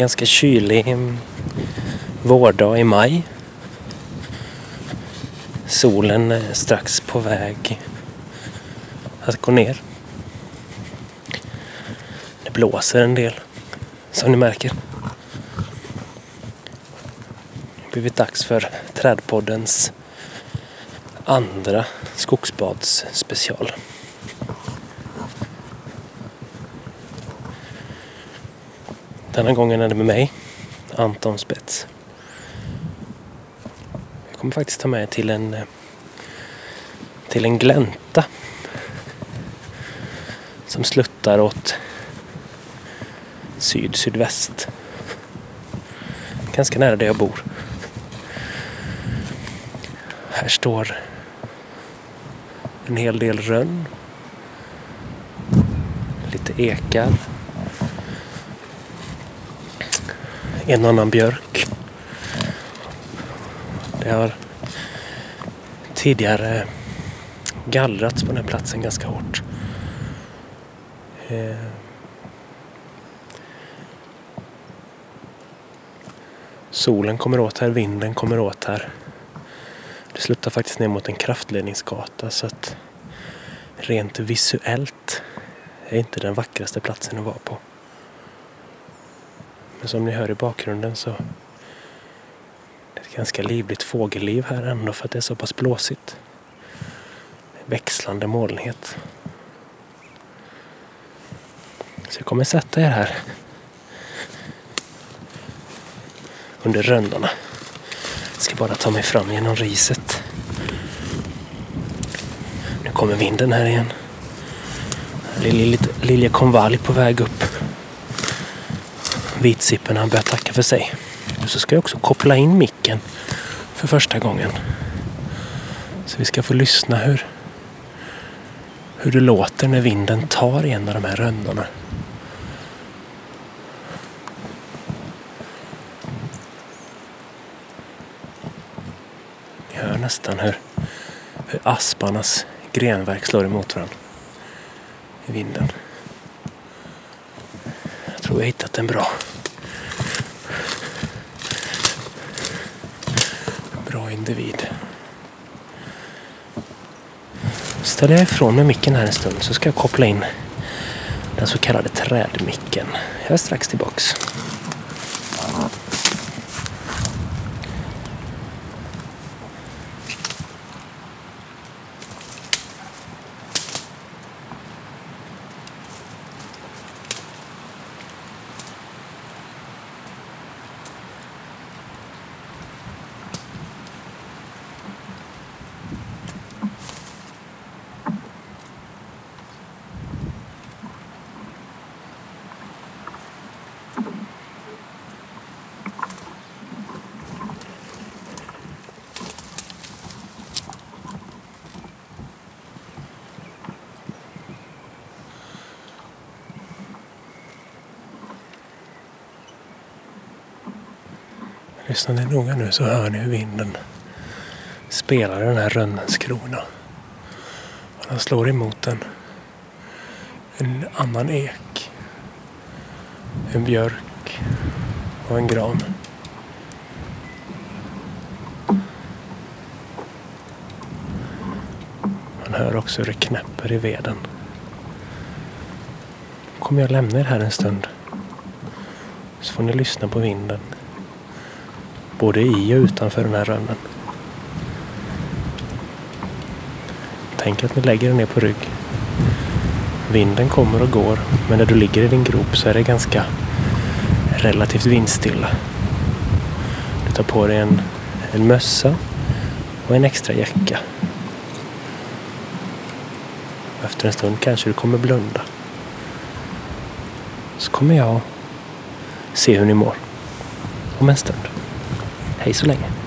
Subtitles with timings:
[0.00, 0.96] ganska kylig
[2.22, 3.22] vårdag i maj.
[5.66, 7.80] Solen är strax på väg
[9.22, 9.82] att gå ner.
[12.44, 13.40] Det blåser en del,
[14.12, 14.68] som ni märker.
[17.76, 19.92] Det har blivit dags för Trädpoddens
[21.24, 21.84] andra
[22.16, 23.72] skogsbadsspecial.
[29.40, 30.32] Denna gången är det med mig,
[30.96, 31.86] Anton Spets.
[34.30, 35.62] Jag kommer faktiskt ta med er till en eh,
[37.28, 38.24] till en glänta
[40.66, 41.74] som sluttar åt
[43.58, 44.68] syd-sydväst.
[46.52, 47.44] Ganska nära där jag bor.
[50.30, 50.98] Här står
[52.86, 53.86] en hel del rönn.
[56.32, 57.39] Lite ekar.
[60.72, 61.66] En annan björk.
[64.02, 64.34] Det har
[65.94, 66.66] tidigare
[67.64, 69.42] gallrats på den här platsen ganska hårt.
[71.28, 71.56] Eh,
[76.70, 78.88] solen kommer åt här, vinden kommer åt här.
[80.12, 82.76] Det slutar faktiskt ner mot en kraftledningsgata så att
[83.76, 85.22] rent visuellt
[85.88, 87.58] är inte den vackraste platsen att vara på.
[89.80, 91.16] Men som ni hör i bakgrunden så är
[92.94, 96.16] det ett ganska livligt fågelliv här ändå för att det är så pass blåsigt.
[97.66, 98.96] Växlande molnighet.
[102.08, 103.18] Så jag kommer sätta er här
[106.62, 107.30] under röndarna.
[108.34, 110.22] Jag ska bara ta mig fram genom riset.
[112.84, 113.92] Nu kommer vinden här igen.
[116.02, 117.44] Liljekonvalj på väg upp.
[119.42, 120.92] Vitsippen han börjar tacka för sig.
[121.40, 123.00] Nu så ska jag också koppla in micken
[123.74, 124.50] för första gången.
[126.06, 127.26] Så vi ska få lyssna hur,
[128.98, 131.66] hur det låter när vinden tar i en av de här rönnorna.
[139.72, 140.58] Ni hör nästan hur,
[141.46, 143.94] hur asparnas grenverk slår emot varandra
[145.26, 145.68] i vinden.
[148.30, 149.06] Tror jag hittat en bra
[153.86, 154.66] bra individ.
[157.82, 160.24] Ställer jag ifrån mig micken här en stund så ska jag koppla in
[161.36, 162.86] den så kallade trädmicken.
[163.22, 164.14] Jag är strax tillbaks.
[211.90, 213.76] Lyssnar ni noga nu så hör ni hur vinden
[214.88, 216.62] spelar i den här rönnens krona.
[217.98, 219.04] Och den slår emot en,
[220.58, 221.90] en annan ek.
[223.52, 224.40] En björk
[225.28, 225.78] och en gran.
[232.44, 234.16] Man hör också hur det knäpper i veden.
[236.58, 237.86] kommer jag lämna er här en stund.
[239.40, 240.60] Så får ni lyssna på vinden
[242.20, 243.76] både i och utanför den här rönnen.
[247.36, 248.70] Tänk att ni lägger den ner på rygg.
[250.12, 251.18] Vinden kommer och går,
[251.48, 253.24] men när du ligger i din grop så är det ganska
[254.36, 255.48] relativt vindstilla.
[257.06, 257.80] Du tar på dig en,
[258.32, 258.94] en mössa
[259.88, 260.78] och en extra jacka.
[263.84, 265.40] Efter en stund kanske du kommer blunda.
[267.58, 268.20] Så kommer jag
[269.32, 269.94] se hur ni mår.
[270.98, 271.59] Om en stund.
[272.42, 272.99] Hej så länge.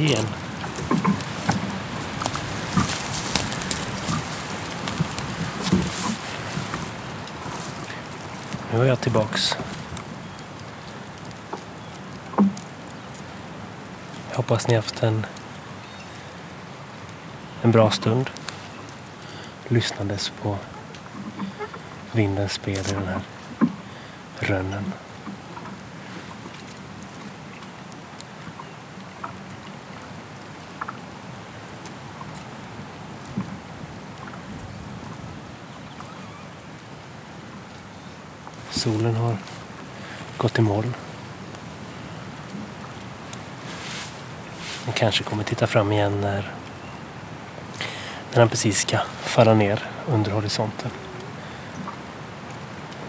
[0.00, 0.24] Hel.
[8.72, 9.56] Nu är jag tillbaks.
[14.30, 15.26] Jag hoppas ni haft en,
[17.62, 18.30] en bra stund
[19.68, 20.56] lyssnandes på
[22.12, 23.20] vindens spel i den här
[24.38, 24.92] rönnen.
[38.90, 39.36] Solen har
[40.36, 40.94] gått i moln.
[44.84, 46.52] Den kanske kommer titta fram igen när,
[48.30, 50.90] när den precis ska falla ner under horisonten.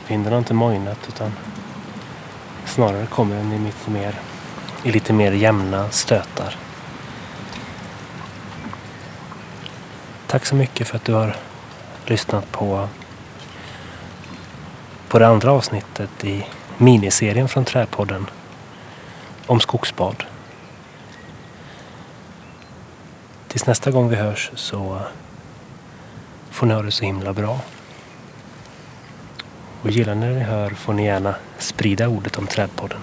[0.08, 1.32] Vinden har inte mojnat utan
[2.66, 4.20] snarare kommer den i mitt mer,
[4.84, 6.58] i lite mer jämna stötar.
[10.28, 11.36] Tack så mycket för att du har
[12.06, 12.88] lyssnat på
[15.12, 16.46] på det andra avsnittet i
[16.78, 18.30] miniserien från Träpodden
[19.48, 20.24] om skogsbad.
[23.48, 25.02] Tills nästa gång vi hörs så
[26.50, 27.60] får ni ha det så himla bra.
[29.82, 33.00] Och gillar ni det ni hör får ni gärna sprida ordet om Trädpodden.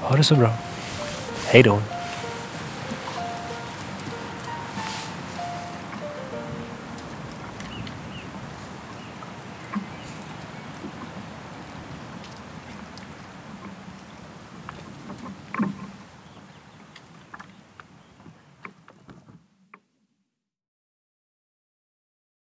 [0.00, 0.50] Ha det så bra.
[1.46, 1.82] Hej då.